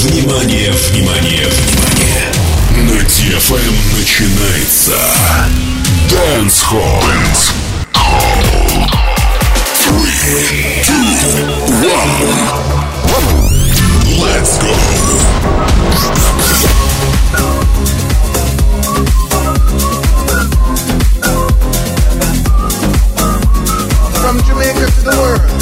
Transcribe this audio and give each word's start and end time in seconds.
Внимание, 0.00 0.70
внимание, 0.70 1.44
внимание! 1.48 2.32
На 2.86 3.02
DFM 3.02 3.74
начинается 3.98 4.92
Dance 6.08 6.62
Hall. 6.70 7.02
Dance 7.02 7.50
Hall. 7.94 8.46
Three, 9.74 10.84
two, 10.84 11.02
one. 11.82 12.14
Let's 14.20 14.58
go. 14.58 14.72
From 24.20 24.36
Jamaica 24.44 24.86
to 24.86 25.00
the 25.02 25.16
world. 25.18 25.57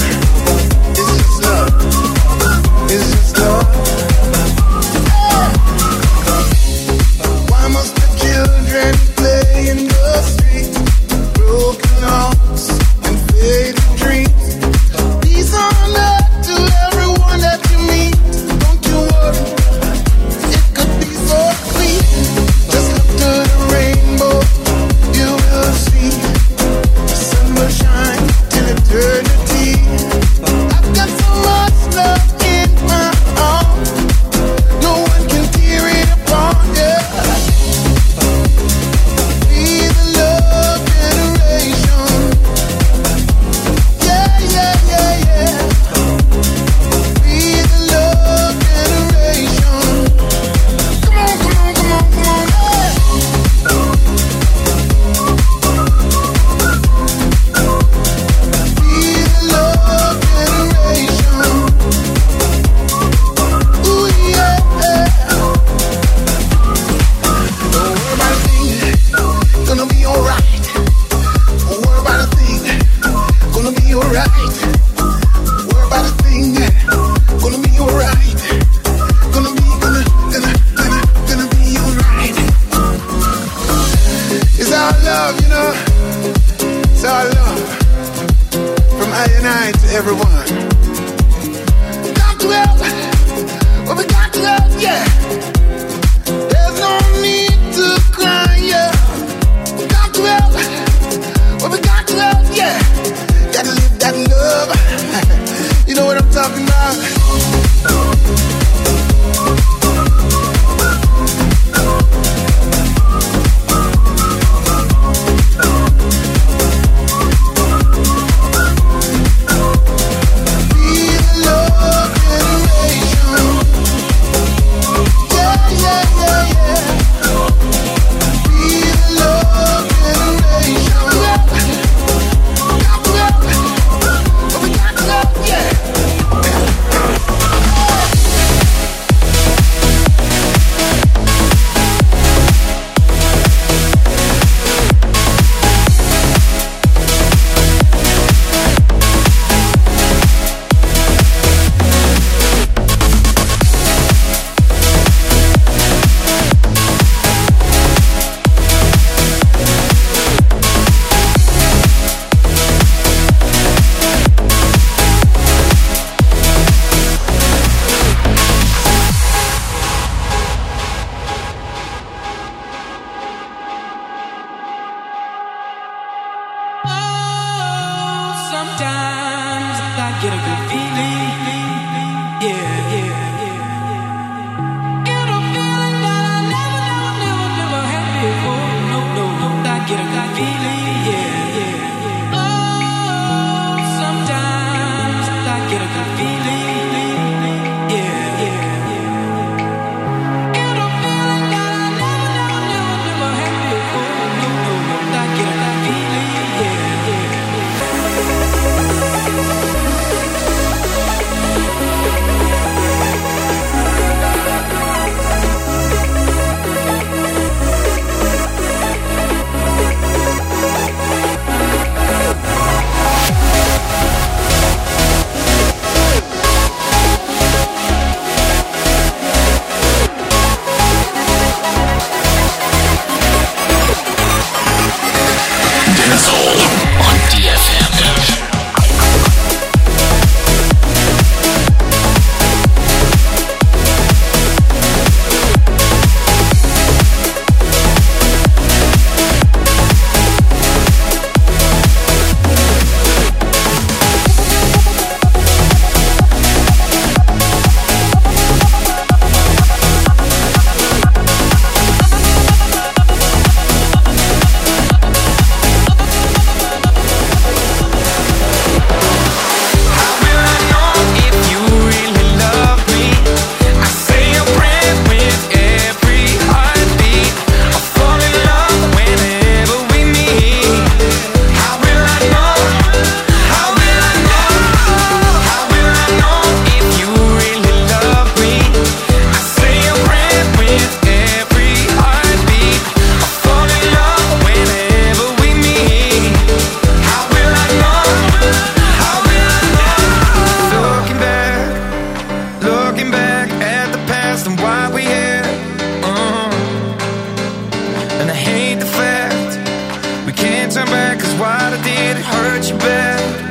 fact. 308.87 310.27
We 310.27 310.33
can't 310.33 310.73
turn 310.73 310.87
back, 310.87 311.21
cause 311.21 311.35
what 311.35 311.73
I 311.73 311.83
did, 311.83 312.17
it 312.17 312.25
hurt 312.25 312.71
you 312.71 312.77
bad. 312.79 313.46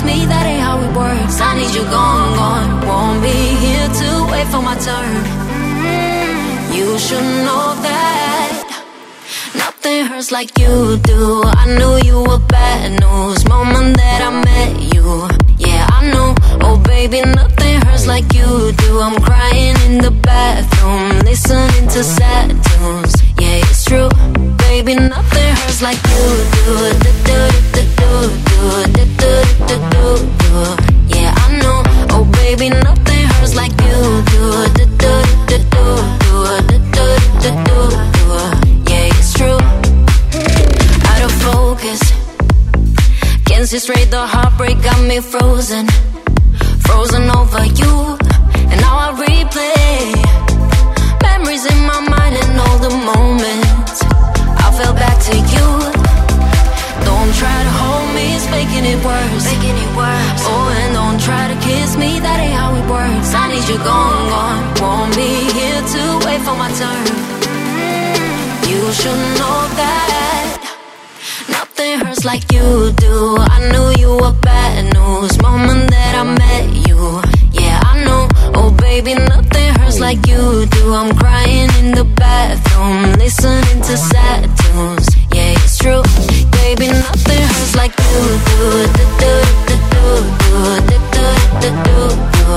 promise 0.00 0.18
me 0.20 0.26
that 0.26 0.46
ain't 0.46 0.60
how 0.60 0.78
it 0.80 0.96
works. 0.96 1.40
I 1.40 1.56
need 1.58 1.74
you 1.74 1.82
gone, 1.84 2.36
gone. 2.36 2.86
Won't 2.86 3.22
be 3.22 3.28
here 3.28 3.88
to 3.88 4.08
wait 4.30 4.46
for 4.48 4.62
my 4.62 4.76
turn. 4.76 5.24
Mm, 5.82 6.74
you 6.76 6.98
should 6.98 7.22
know 7.46 7.74
that 7.82 8.82
nothing 9.54 10.06
hurts 10.06 10.30
like 10.32 10.58
you 10.58 10.98
do. 11.02 11.42
I 11.44 11.66
knew 11.78 11.94
you 12.08 12.18
were 12.28 12.42
bad 12.48 13.00
news. 13.00 13.44
Moment 13.48 13.96
that 13.96 14.20
I 14.22 14.30
met 14.44 14.94
you. 14.94 15.28
Yeah, 15.58 15.86
I 15.90 16.10
know. 16.12 16.34
Oh, 16.62 16.78
baby, 16.78 17.22
nothing 17.22 17.80
hurts 17.82 18.06
like 18.06 18.32
you 18.32 18.72
do. 18.72 19.00
I'm 19.00 19.20
crying 19.20 19.76
in 19.86 19.98
the 19.98 20.10
bathroom, 20.10 21.20
listening 21.24 21.88
to 21.88 22.04
sad 22.04 22.48
tunes. 22.64 23.14
Yeah, 23.38 23.68
it's 23.68 23.84
true 23.84 24.29
baby, 24.70 24.94
nothing 24.94 25.50
hurts 25.58 25.82
like 25.82 26.00
you 26.10 26.26
do. 26.54 26.74
Do 27.02 27.10
do 27.26 27.38
do 27.74 27.82
do 27.98 28.10
do 28.48 28.62
do 28.96 29.32
do 29.68 29.76
do 30.00 30.10
do. 30.42 30.52
Yeah, 31.14 31.42
I 31.42 31.46
know. 31.60 31.78
Oh 32.14 32.24
baby, 32.40 32.68
nothing 32.70 33.24
hurts 33.32 33.54
like 33.60 33.74
you 33.86 33.98
do. 34.32 34.42
Do 34.76 34.84
do 35.02 35.14
do 35.50 35.58
do 35.74 35.88
do 36.22 36.36
do 36.68 36.78
do 36.96 37.06
do 37.42 37.50
do 37.66 37.78
do. 38.16 38.28
Yeah, 38.90 39.16
it's 39.18 39.32
true. 39.38 39.60
Out 41.10 41.22
of 41.26 41.32
focus, 41.46 42.00
can't 43.46 43.66
see 43.70 43.80
straight. 43.80 44.10
The 44.10 44.24
heartbreak 44.34 44.76
got 44.82 45.00
me 45.10 45.18
frozen, 45.32 45.86
frozen 46.86 47.24
over 47.38 47.64
you. 47.80 47.94
And 48.70 48.78
now 48.86 48.96
I 49.06 49.08
replay 49.26 49.98
memories 51.26 51.64
in 51.72 51.78
my 51.90 52.00
mind 52.14 52.34
and 52.42 52.60
all 52.64 52.78
the 52.86 52.92
moments 53.10 53.69
fell 54.80 54.94
back 54.94 55.18
to 55.28 55.36
you. 55.54 55.66
Don't 57.08 57.32
try 57.40 57.58
to 57.68 57.72
hold 57.80 58.08
me, 58.16 58.26
it's 58.36 58.48
making 58.50 58.84
it 58.92 59.00
worse. 59.04 59.44
Making 59.52 59.76
it 59.84 59.92
worse. 60.00 60.42
Oh, 60.52 60.80
and 60.80 60.92
don't 61.00 61.20
try 61.28 61.44
to 61.52 61.56
kiss 61.68 61.96
me, 61.96 62.10
that 62.24 62.38
ain't 62.44 62.56
how 62.60 62.70
it 62.80 62.86
works. 62.88 63.30
I 63.42 63.44
need 63.52 63.66
you 63.70 63.78
gone, 63.90 64.24
gone. 64.32 64.62
Won't 64.80 65.12
be 65.20 65.30
here 65.56 65.82
to 65.94 66.02
wait 66.24 66.40
for 66.46 66.56
my 66.62 66.70
turn. 66.80 67.06
You 68.70 68.80
should 69.00 69.22
know 69.40 69.58
that 69.80 70.48
nothing 71.56 71.92
hurts 72.00 72.24
like 72.24 72.44
you 72.52 72.92
do. 73.06 73.16
I 73.54 73.58
knew 73.70 73.86
you 74.02 74.12
were 74.22 74.36
bad 74.50 74.76
news, 74.96 75.34
moment 75.42 75.90
that 75.90 76.14
I 76.22 76.24
met 76.42 76.66
you 76.88 77.39
baby, 78.90 79.14
nothing 79.14 79.68
hurts 79.78 80.00
like 80.00 80.26
you 80.26 80.66
do. 80.66 80.82
I'm 80.92 81.14
crying 81.16 81.70
in 81.80 81.92
the 81.92 82.04
bathroom, 82.22 83.12
listening 83.22 83.78
to 83.86 83.94
sad 83.96 84.42
tunes. 84.58 85.06
Yeah, 85.32 85.54
it's 85.62 85.78
true. 85.78 86.02
Baby, 86.58 86.88
nothing 86.88 87.42
hurts 87.52 87.74
like 87.76 87.94
you 88.02 88.20
do. 88.48 88.60
Do, 88.96 89.04
do, 89.22 89.32
do, 89.68 89.78
do, 89.92 90.16
do, 90.50 90.98
do, 91.14 91.28
do, 91.62 91.70
do, 91.86 92.02
do. 92.34 92.48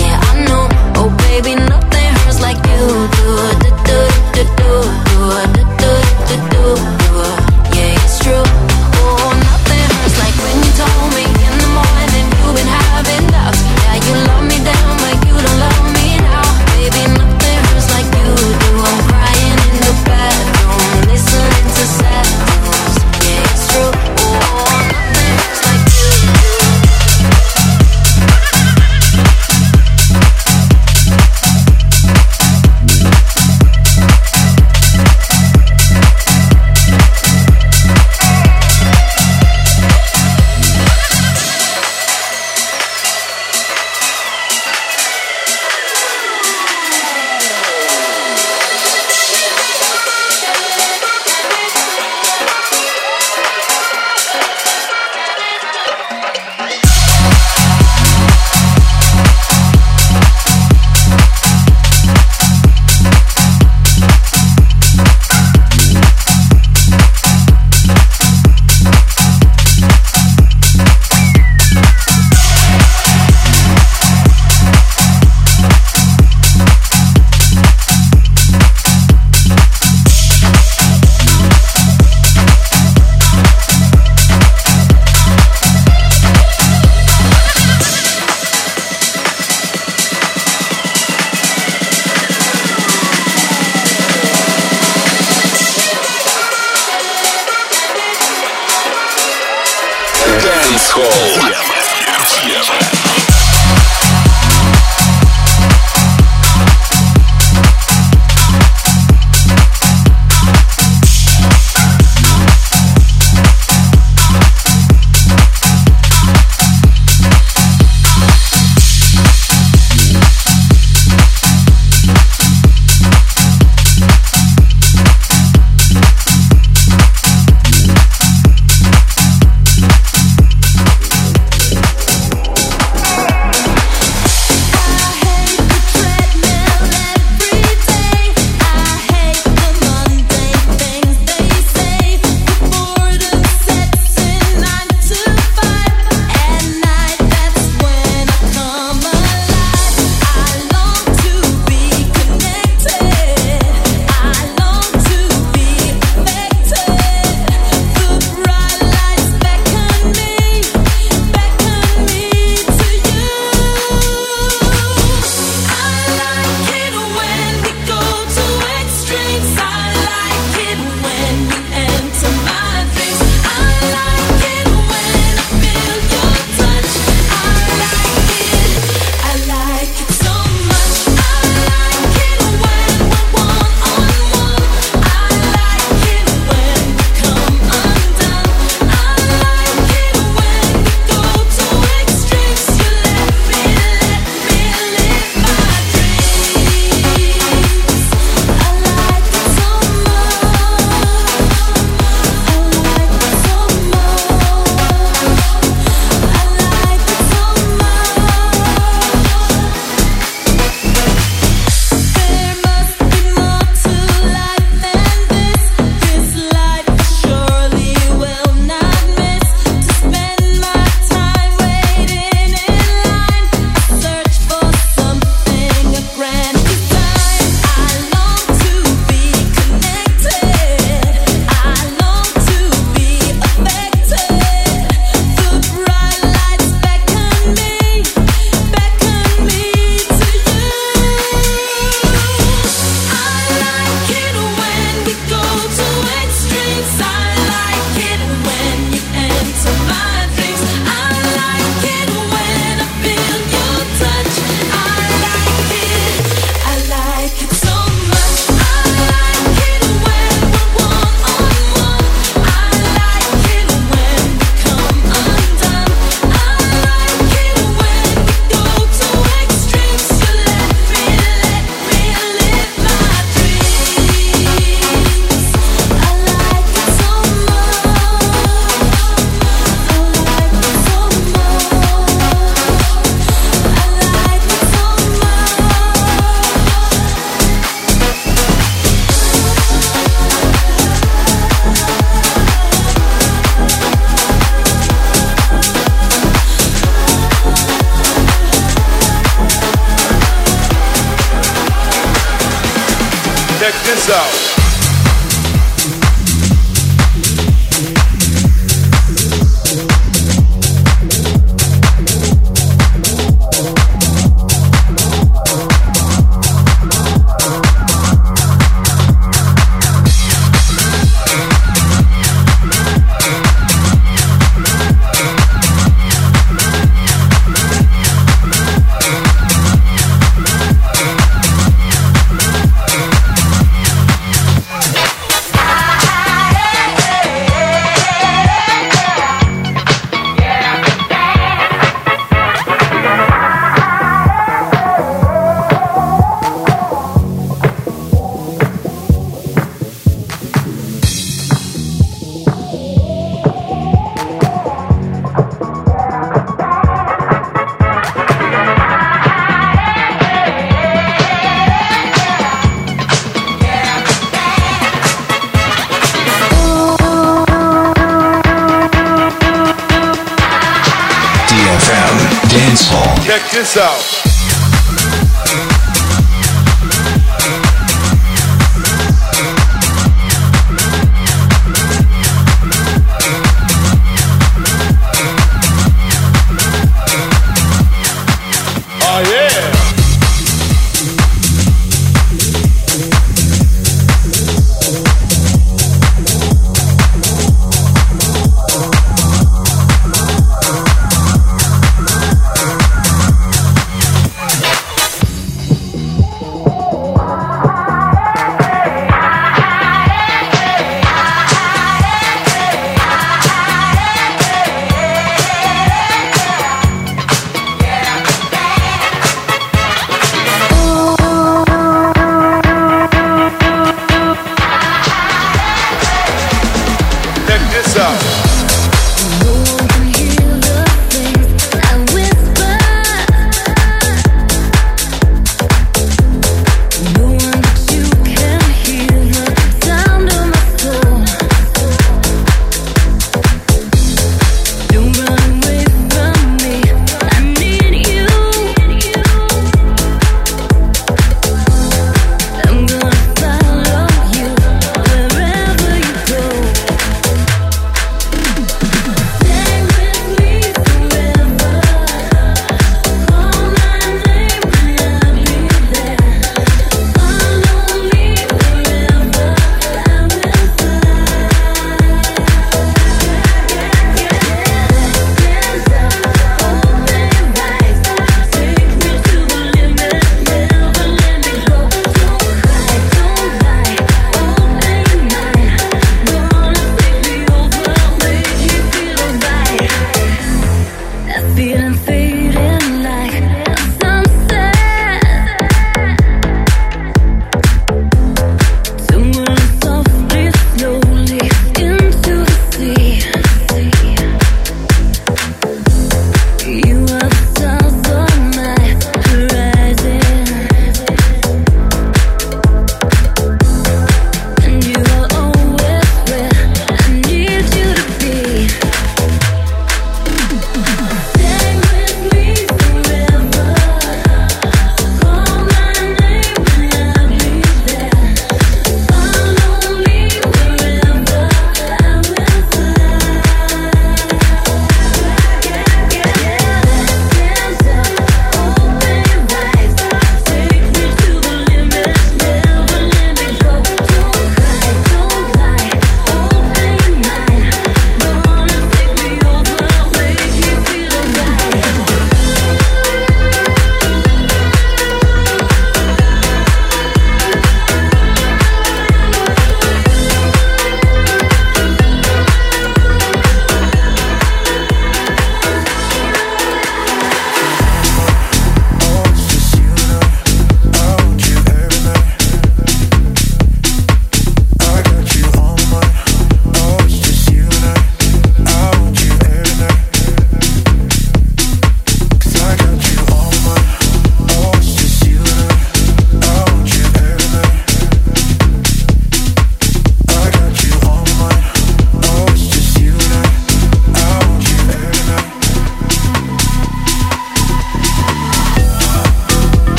Yeah, 0.00 0.28
I 0.30 0.32
know. 0.46 0.64
Oh, 1.00 1.10
baby, 1.26 1.56
nothing 1.56 2.10
hurts 2.20 2.40
like 2.46 2.60
you 2.70 2.86
do, 3.16 3.28
do, 3.62 3.70
do, 3.88 4.00
do, 4.34 4.44
do, 4.46 4.82
do, 5.56 5.61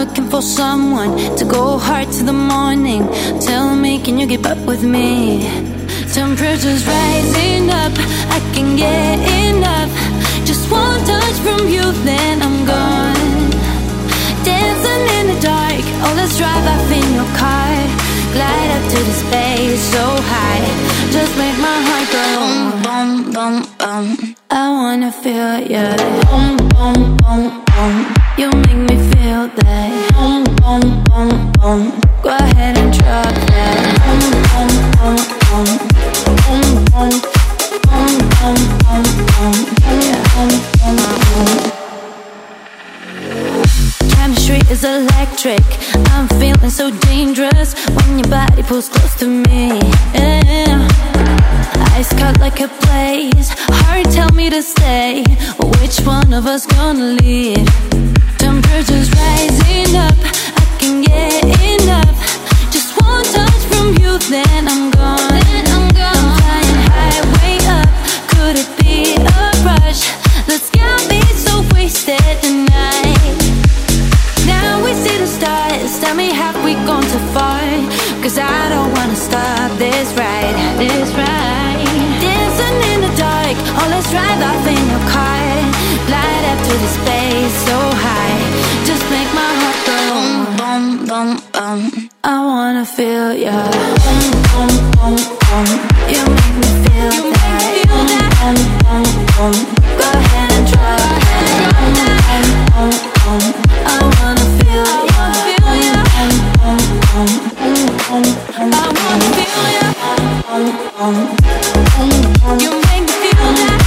looking 0.00 0.30
for 0.30 0.40
someone 0.40 1.12
to 1.36 1.44
go 1.44 1.76
hard 1.76 2.10
to 2.10 2.22
the 2.24 2.32
morning. 2.32 3.02
Tell 3.48 3.76
me, 3.76 4.00
can 4.04 4.18
you 4.18 4.26
keep 4.26 4.46
up 4.46 4.60
with 4.70 4.82
me? 4.82 5.44
Temperatures 6.18 6.82
rising 6.86 7.68
up, 7.68 7.92
I 8.36 8.38
can 8.54 8.76
get 8.76 9.16
enough. 9.44 9.90
Just 10.48 10.64
one 10.72 11.00
touch 11.04 11.36
from 11.44 11.68
you, 11.68 11.84
then 12.08 12.40
I'm 12.46 12.58
gone. 12.64 13.34
Dancing 14.48 15.04
in 15.18 15.24
the 15.32 15.38
dark, 15.52 15.84
oh 16.04 16.12
let's 16.16 16.34
drive 16.40 16.66
off 16.72 16.90
in 16.98 17.08
your 17.18 17.30
car. 17.42 17.72
Glide 18.34 18.70
up 18.76 18.84
to 18.92 18.98
the 19.08 19.16
space 19.24 19.82
so 19.94 20.04
high, 20.32 20.64
just 21.16 21.32
make 21.42 21.58
my 21.68 21.78
heart 21.86 22.06
go 22.16 22.24
boom, 22.36 22.56
boom, 22.84 23.10
boom, 23.34 23.56
boom. 23.80 24.06
I 24.50 24.64
wanna 24.80 25.12
feel 25.12 25.52
boom, 26.30 26.56
boom, 26.56 26.56
boom, 26.68 27.16
boom. 27.18 27.59
You 27.80 28.50
make 28.50 28.76
me 28.76 28.96
feel 29.10 29.48
that. 29.48 29.88
Boom, 30.12 30.44
boom, 30.60 31.02
boom, 31.04 31.52
boom. 31.52 32.00
Go 32.22 32.36
ahead 32.36 32.76
and 32.76 32.92
drop 32.92 33.24
that. 33.24 33.80
Chemistry 44.10 44.60
is 44.70 44.84
electric. 44.84 45.62
I'm 46.12 46.28
feeling 46.38 46.68
so 46.68 46.90
dangerous 46.90 47.74
when 47.88 48.18
your 48.18 48.28
body 48.28 48.62
pulls 48.62 48.90
close 48.90 49.16
to 49.20 49.26
me. 49.26 49.80
Yeah. 50.12 50.69
Ice 52.00 52.14
cut 52.14 52.40
like 52.40 52.60
a 52.60 52.68
blaze. 52.80 53.50
Heart 53.84 54.06
tell 54.10 54.32
me 54.32 54.48
to 54.48 54.62
stay. 54.62 55.22
Which 55.80 56.00
one 56.00 56.32
of 56.32 56.46
us 56.46 56.64
gonna 56.64 57.12
lead? 57.20 57.66
Temperatures 58.38 59.12
rising 59.12 59.92
up. 60.06 60.16
I 60.56 60.64
can 60.80 61.02
get 61.02 61.44
enough. 61.60 62.16
Just 62.72 62.98
one 63.02 63.22
touch 63.36 63.62
from 63.68 63.88
you, 64.00 64.16
then 64.32 64.66
I'm 64.66 64.90
gone. 64.92 65.44
I'm 65.76 66.24
flying 66.40 66.80
high, 66.88 67.20
way 67.36 67.58
up. 67.68 67.90
Could 68.32 68.56
it 68.56 68.70
be 68.80 69.20
a 69.20 69.44
rush? 69.68 70.08
Let's 70.48 70.70
get 70.70 70.96
me 71.12 71.20
so 71.36 71.60
wasted 71.74 72.32
tonight. 72.40 73.36
Now 74.46 74.82
we 74.82 74.94
see 74.94 75.18
the 75.18 75.26
stars. 75.26 76.00
Tell 76.00 76.14
me, 76.14 76.32
have 76.32 76.56
we 76.64 76.72
gone 76.88 77.04
too 77.12 77.24
far? 77.36 77.60
Cause 78.22 78.38
I 78.38 78.70
don't 78.70 78.90
wanna 78.96 79.16
stop 79.16 79.76
this 79.76 80.08
ride. 80.16 80.56
This 80.78 81.12
ride. 81.12 81.59
Drive 84.10 84.42
off 84.42 84.66
in 84.66 84.82
your 84.90 85.04
car. 85.06 85.38
Glide 86.08 86.44
up 86.50 86.58
to 86.66 86.74
the 86.82 86.90
space 86.98 87.54
so 87.68 87.78
high. 88.04 88.42
Just 88.84 89.04
make 89.14 89.30
my 89.32 89.50
heart 89.60 89.78
go 89.86 89.96
boom, 90.10 90.28
boom, 90.58 90.84
boom, 91.08 91.30
boom. 91.54 91.80
I 92.24 92.36
wanna 92.44 92.84
feel 92.84 93.32
ya. 93.32 93.54
Boom, 94.04 94.24
boom, 94.50 94.74
boom, 94.98 95.16
boom. 95.46 95.68
You 96.10 96.22
make 96.26 96.56
me 96.60 96.70
feel 96.82 97.14
that. 97.38 97.62
Boom, 97.90 98.10
boom, 98.38 98.58
boom, 98.82 99.06
boom. 99.34 99.56
Go 100.00 100.06
ahead 100.18 100.50
and 100.56 100.64
that. 100.70 101.14
Boom, 101.70 101.94
boom, 102.74 102.94
boom. 103.22 103.42
I 103.86 103.96
wanna 104.18 104.46
feel 104.58 104.90
ya. 105.10 105.22
I 105.22 105.30
wanna 105.30 105.46
feel 105.46 105.70
ya. 105.86 106.02
Boom, 106.18 106.42
boom, 106.58 106.82
boom. 107.10 107.30
You 107.62 107.84
me 108.10 108.32
feel 108.50 108.66
that. 108.66 109.90
That. 112.48 112.79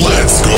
Let's 0.00 0.42
go. 0.42 0.54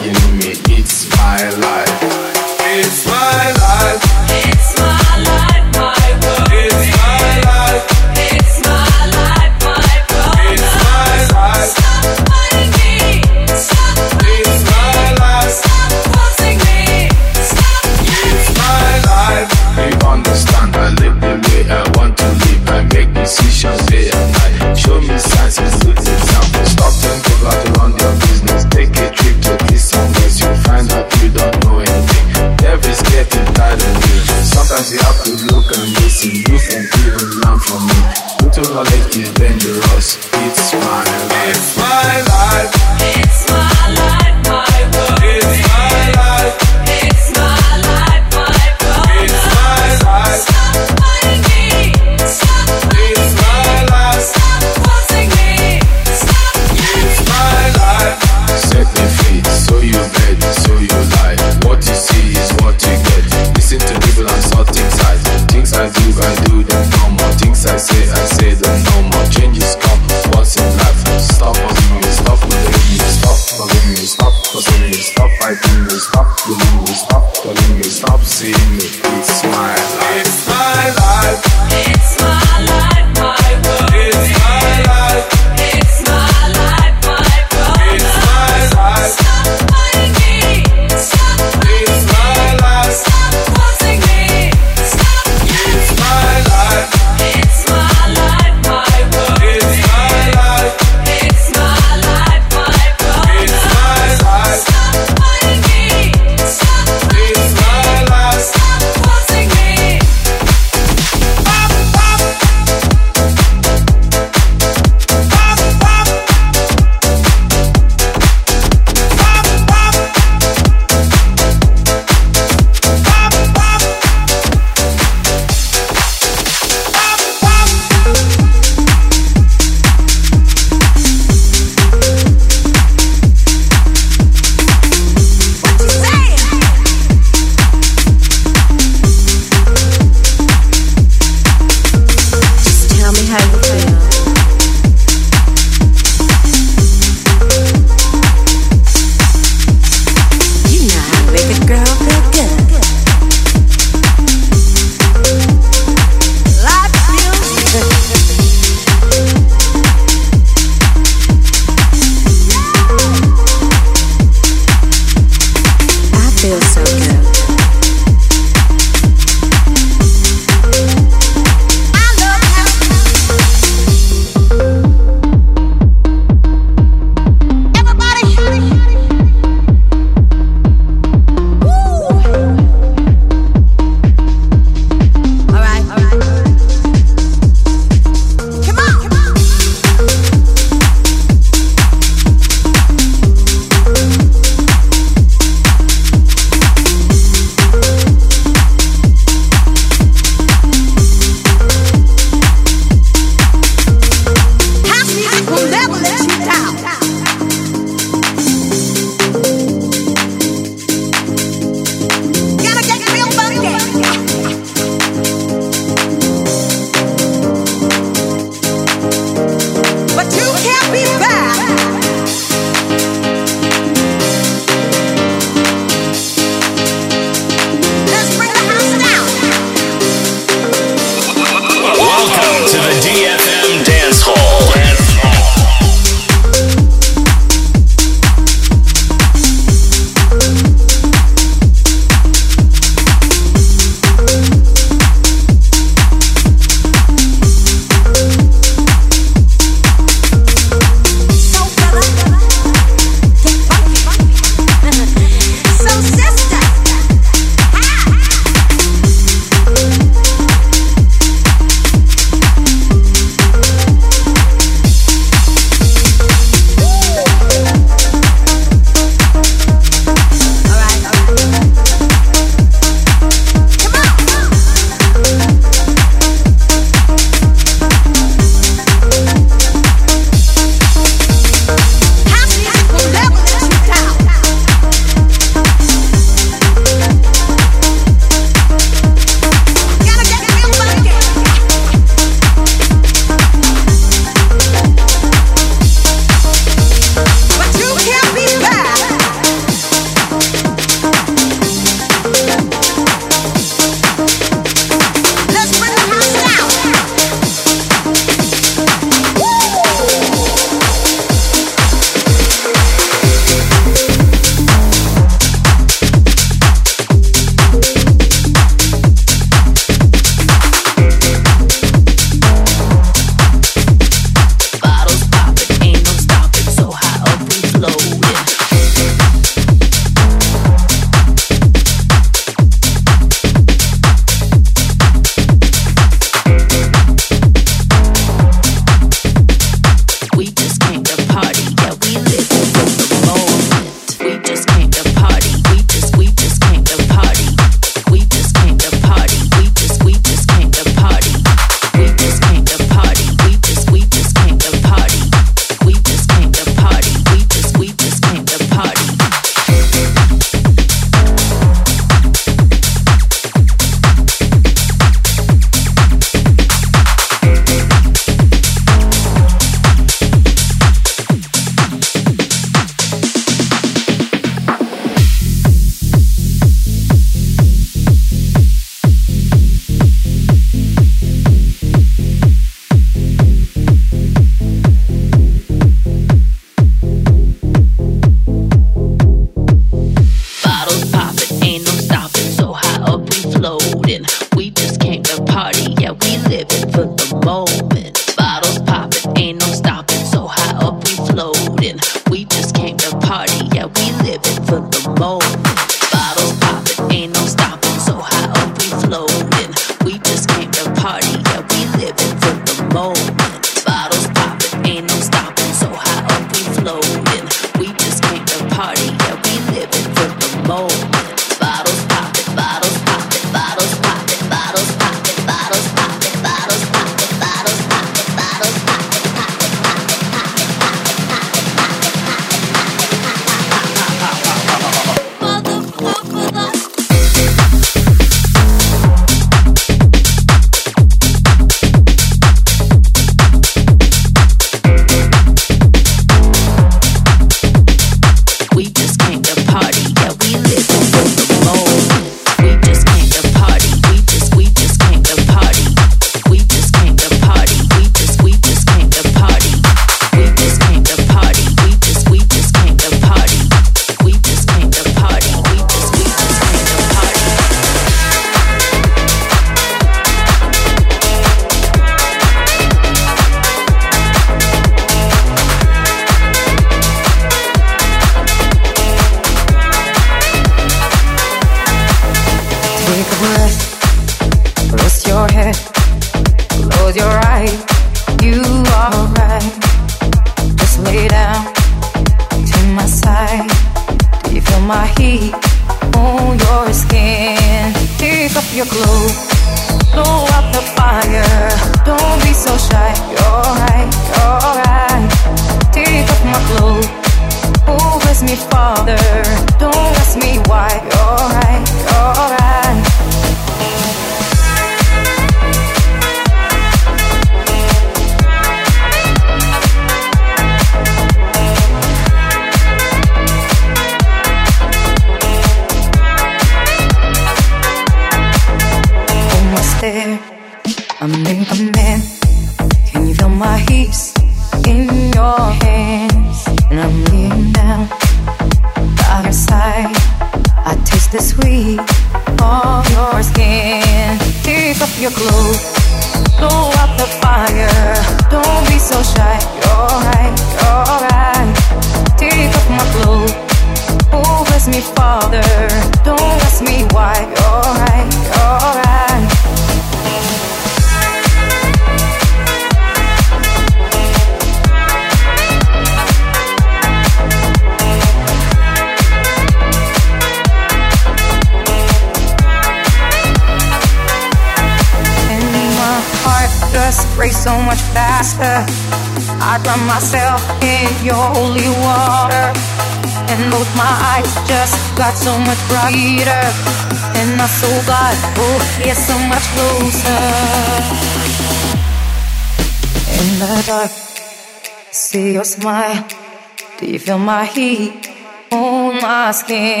Heat 597.73 598.29
on 598.71 599.21
my 599.21 599.51
skin? 599.51 600.00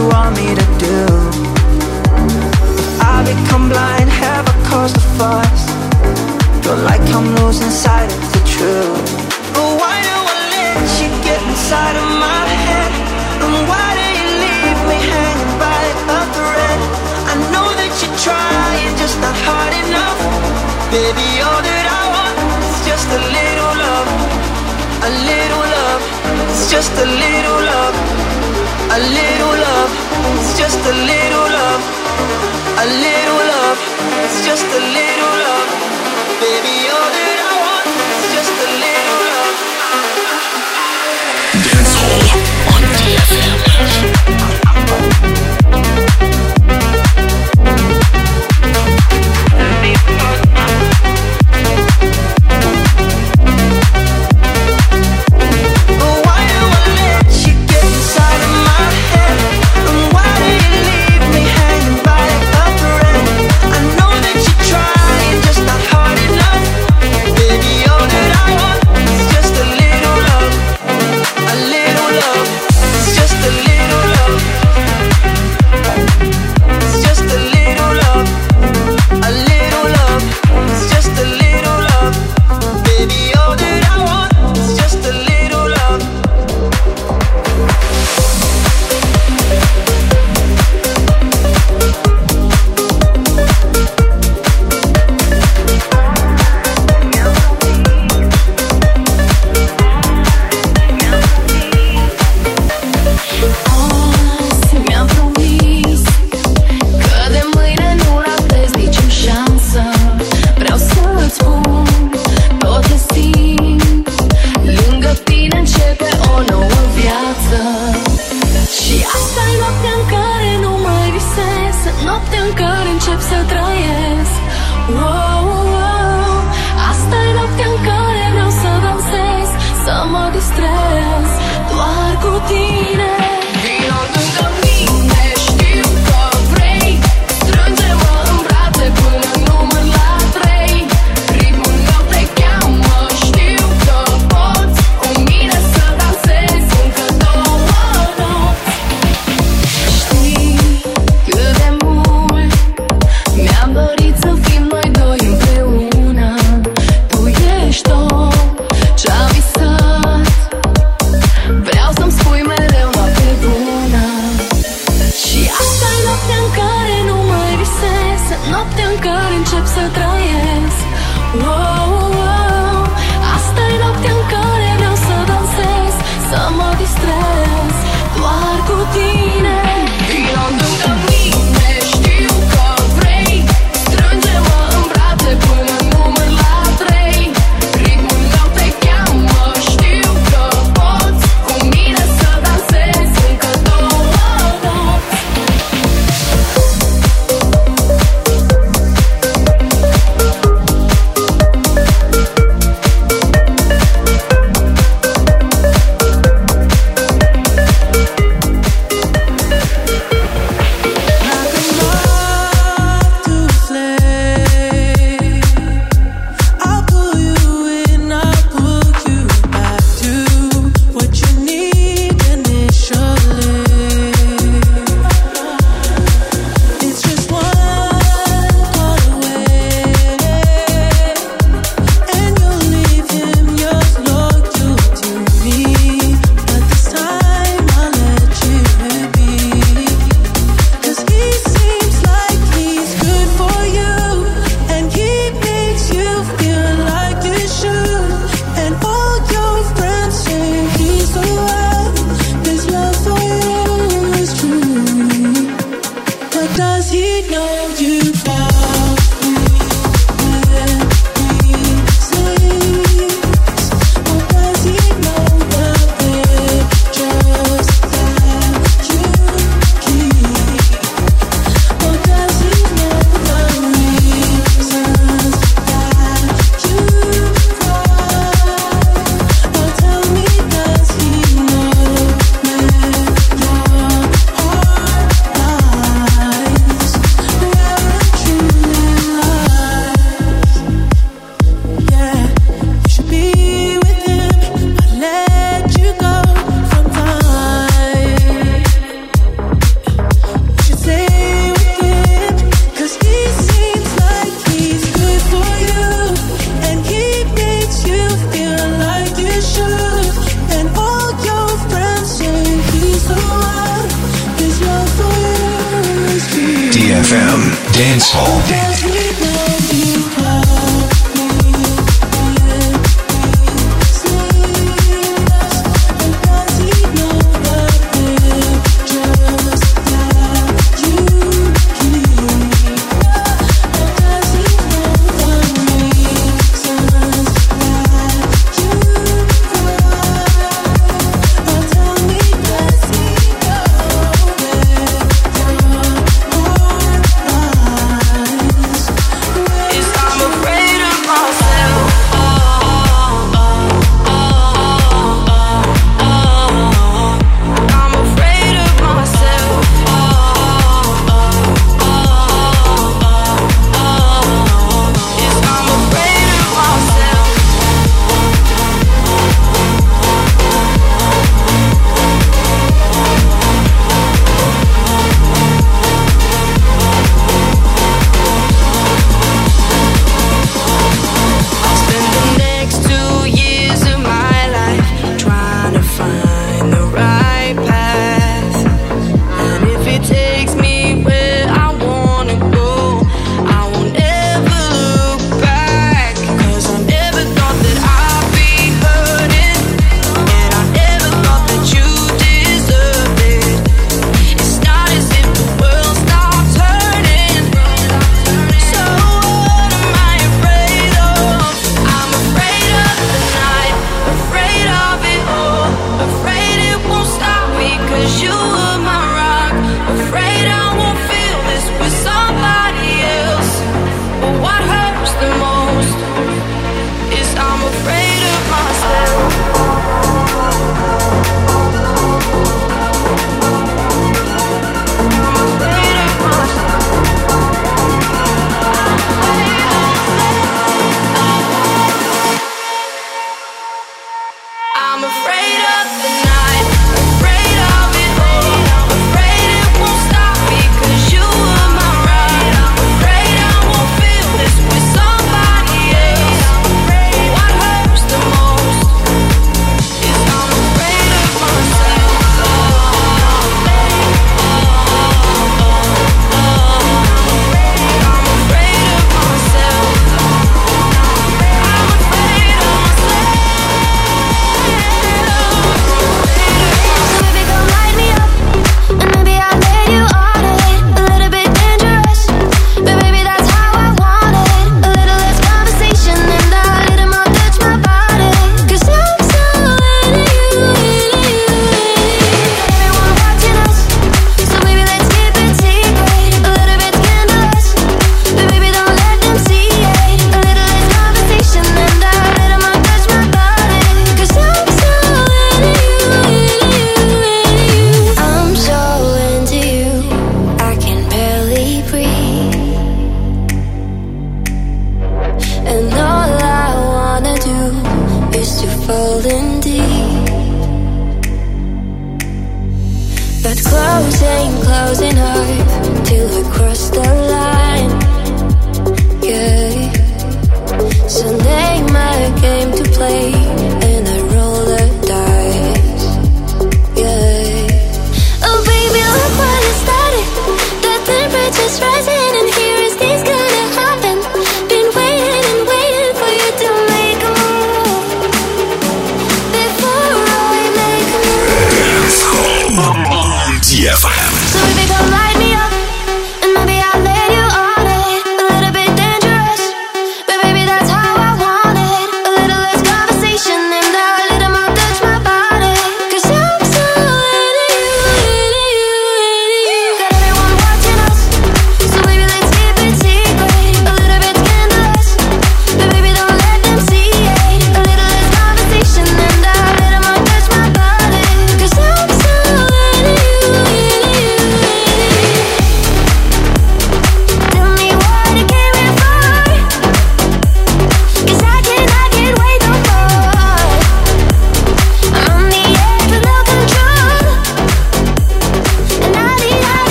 You 0.00 0.08
want 0.08 0.32
me 0.36 0.48
to 0.54 0.66
do. 0.88 0.98
I 3.12 3.16
become 3.30 3.68
blind, 3.68 4.08
have 4.08 4.44
I 4.48 4.56
caused 4.70 4.96
a 4.96 5.06
fuss? 5.18 5.62
Feel 6.62 6.80
like 6.90 7.04
I'm 7.16 7.28
losing 7.40 7.72
sight 7.84 8.08
of 8.08 8.24
the 8.34 8.42
truth. 8.54 9.08
But 9.54 9.68
why 9.80 9.96
do 10.08 10.16
I 10.34 10.38
let 10.56 10.88
you 11.00 11.10
get 11.26 11.40
inside 11.52 11.96
of 12.02 12.08
my 12.26 12.44
head? 12.68 12.92
And 13.44 13.54
why 13.70 13.88
do 13.98 14.06
you 14.18 14.28
leave 14.44 14.80
me 14.90 14.98
hanging 15.12 15.54
by 15.64 15.82
a 16.16 16.20
thread? 16.36 16.78
I 17.32 17.34
know 17.52 17.68
that 17.80 17.92
you're 18.00 18.18
trying, 18.28 18.92
just 19.02 19.16
not 19.24 19.36
hard 19.48 19.72
enough. 19.84 20.20
Baby, 20.94 21.28
all 21.44 21.60
that 21.68 21.86
I 22.00 22.02
want 22.14 22.36
is 22.72 22.78
just 22.88 23.08
a 23.18 23.20
little 23.36 23.74
love. 23.84 24.08
A 25.08 25.10
little 25.28 25.64
love. 25.76 26.02
It's 26.52 26.70
just 26.70 26.92
a 27.04 27.06
little 27.24 27.60
love. 27.72 28.49
A 28.92 28.98
little 28.98 29.54
love. 29.66 29.92
It's 30.40 30.58
just 30.58 30.80
a 30.80 30.92
little 30.92 31.48
love. 31.58 31.82
A 32.82 32.86
little 32.86 33.42
love. 33.54 33.78
It's 34.24 34.44
just 34.44 34.66
a 34.66 34.82
little 34.98 35.34
love. 35.46 35.68
Baby, 36.40 36.90
all 36.90 37.19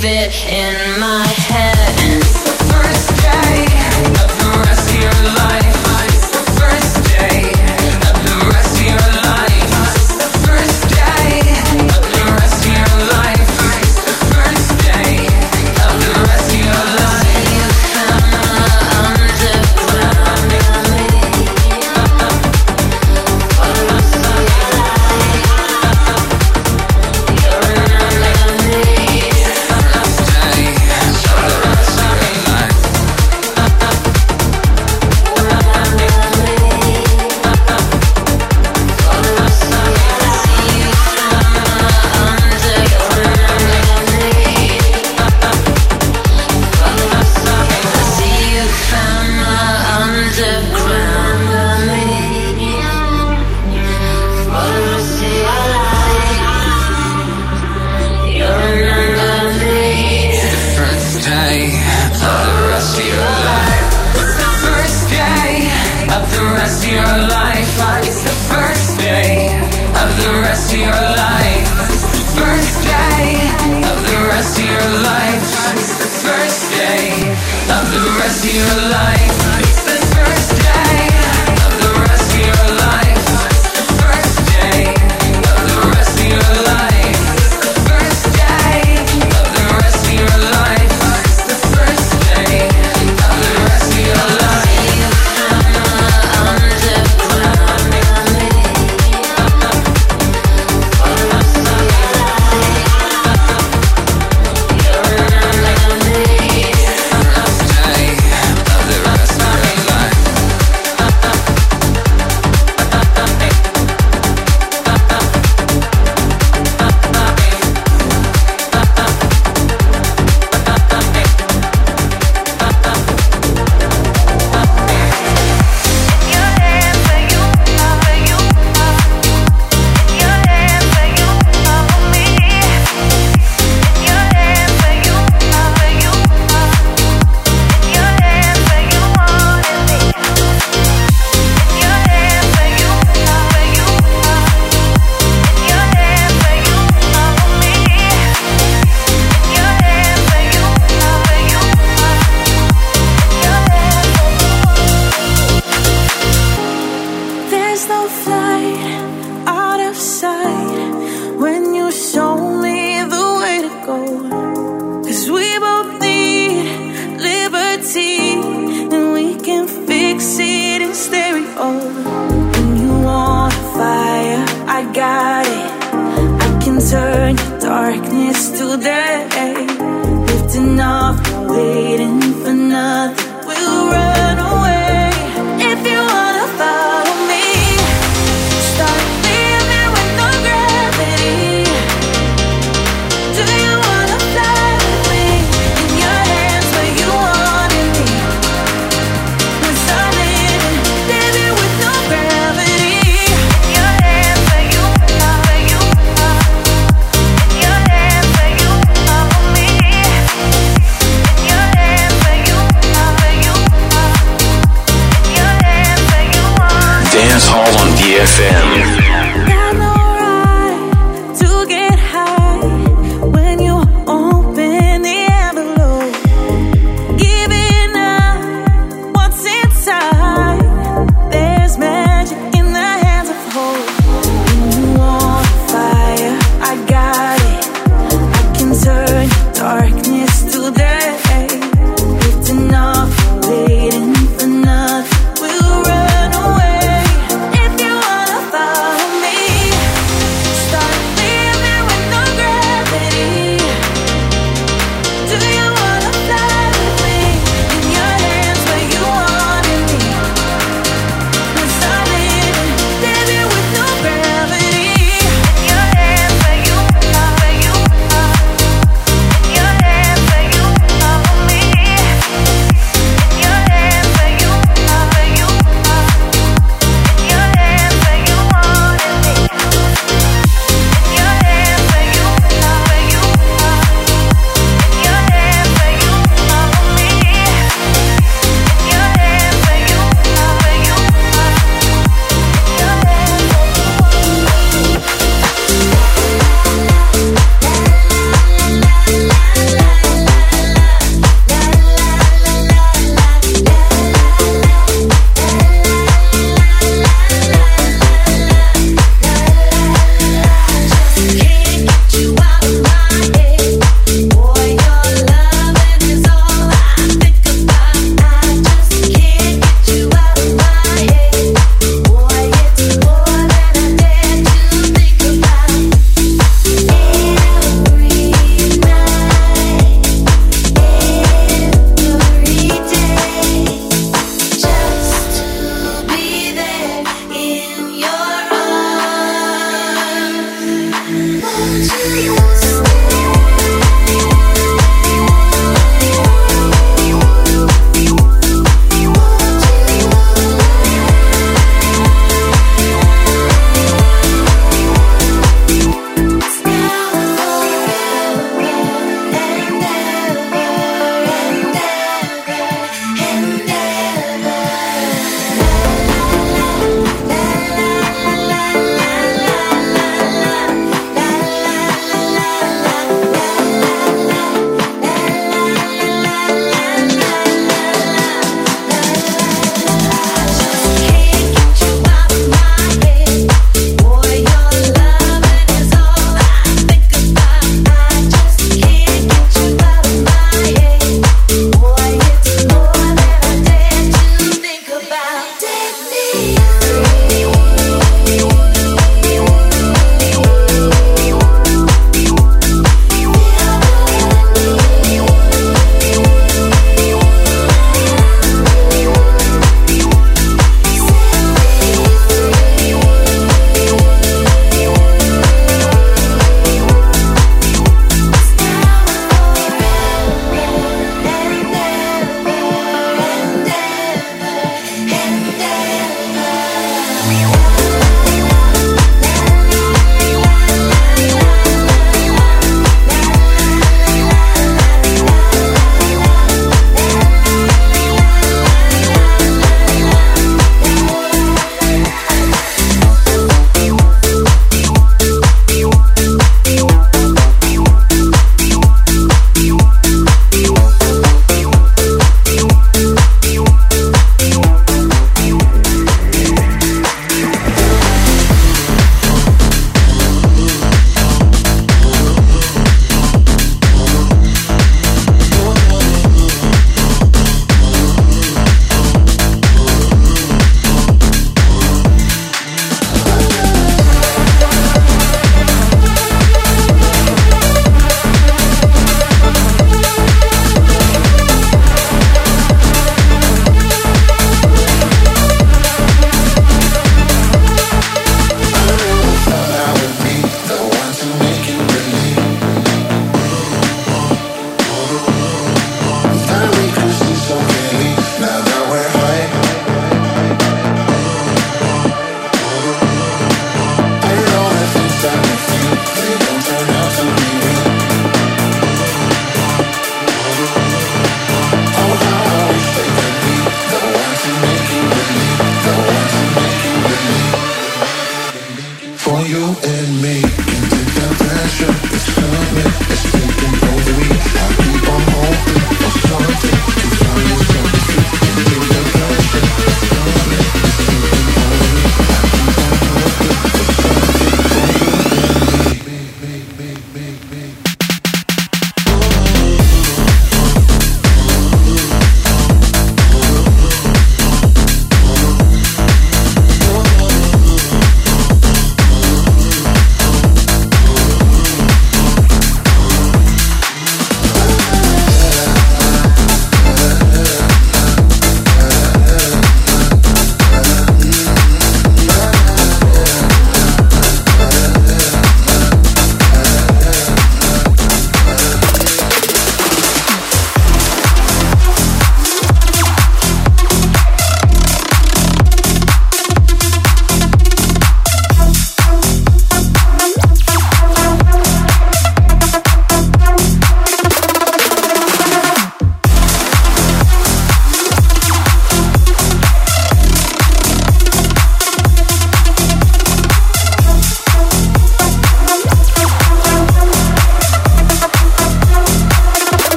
leave 0.00 0.04
it 0.04 0.44
in 0.46 1.00
my 1.00 1.47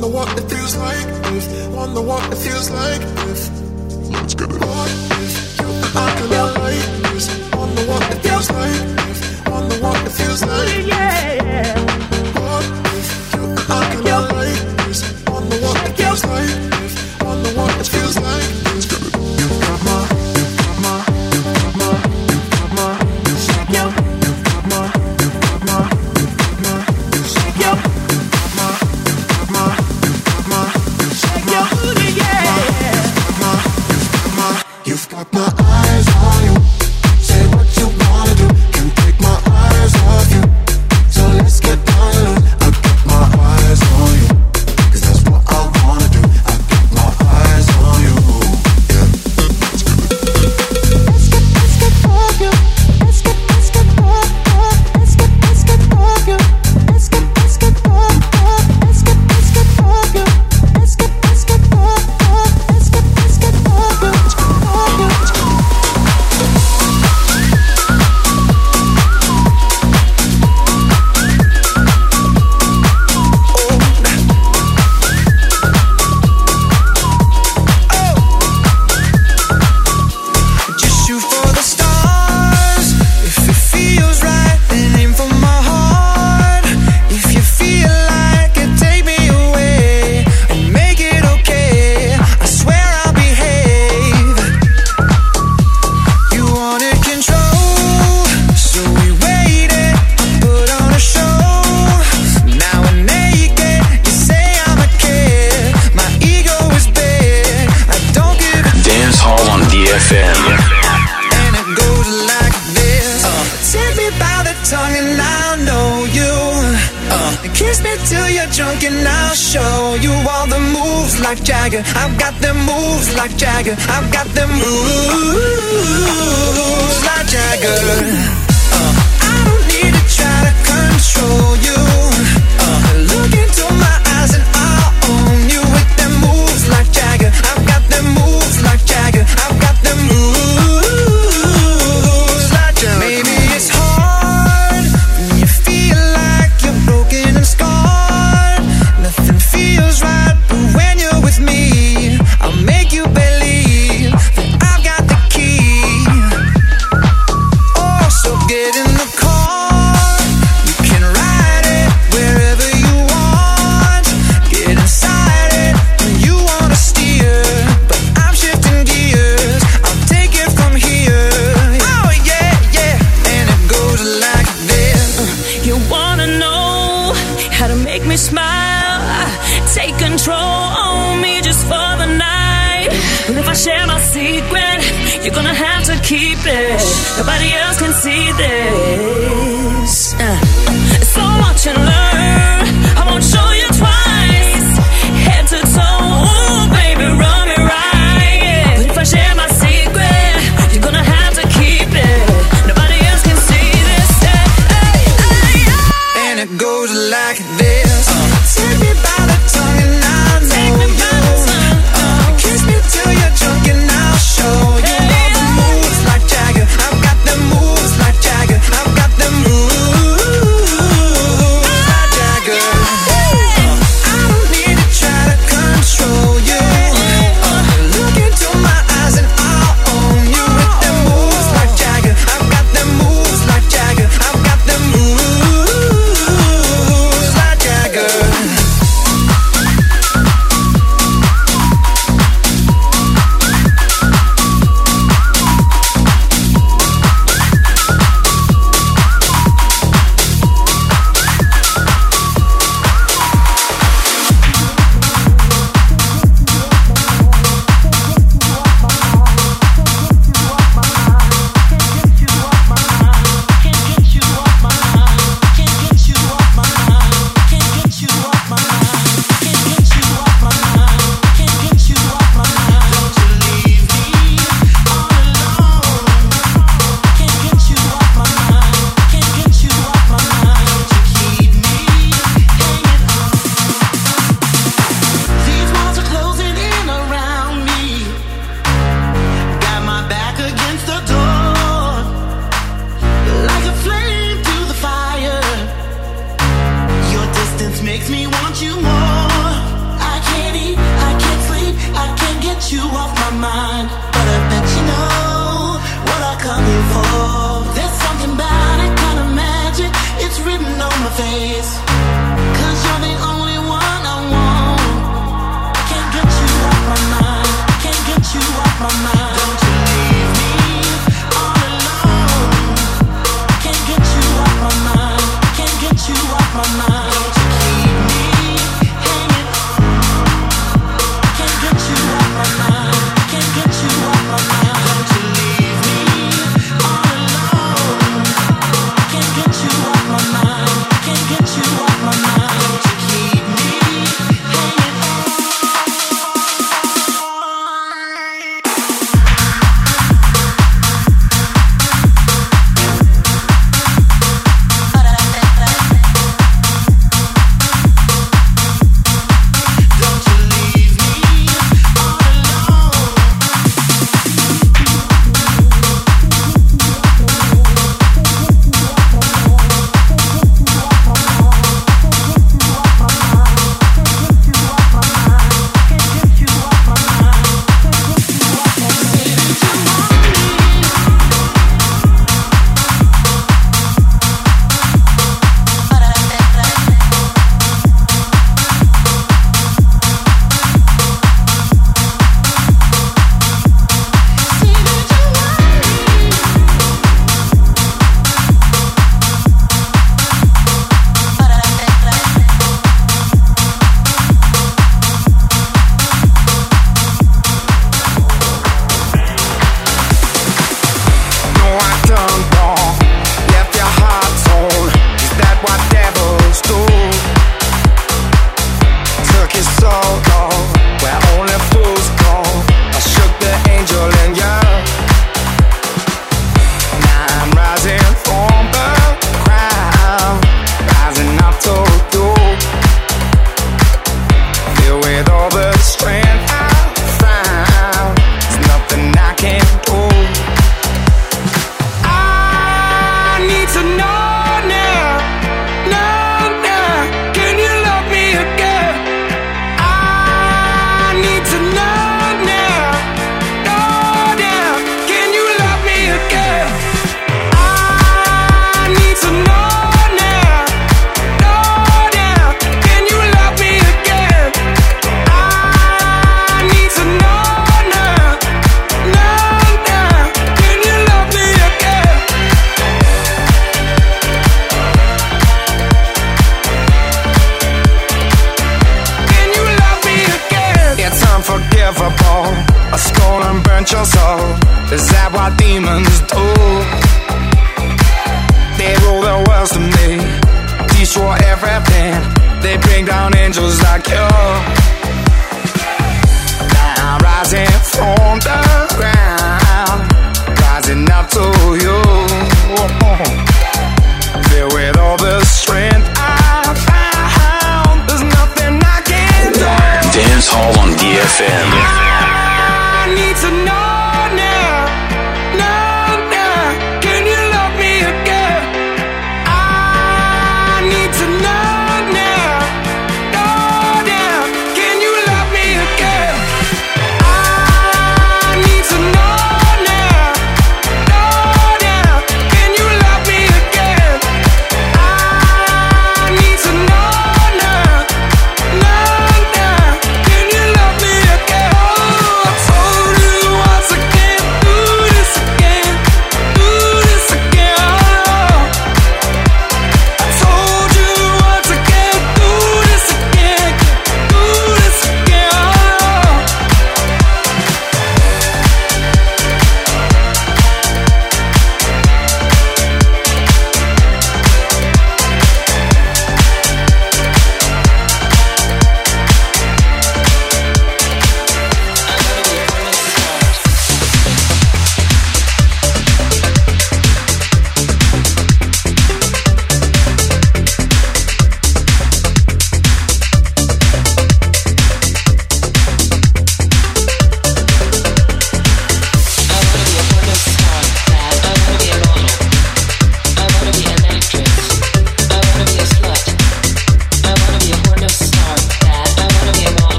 Wonder 0.00 0.14
what 0.14 0.38
it 0.38 0.48
feels 0.48 0.76
like 0.76 1.06
if. 1.34 1.68
Wonder 1.70 2.00
what 2.00 2.32
it 2.32 2.36
feels 2.36 2.70
like 2.70 3.02
if. 3.02 3.57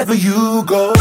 Wherever 0.00 0.14
you 0.14 0.62
go. 0.64 0.99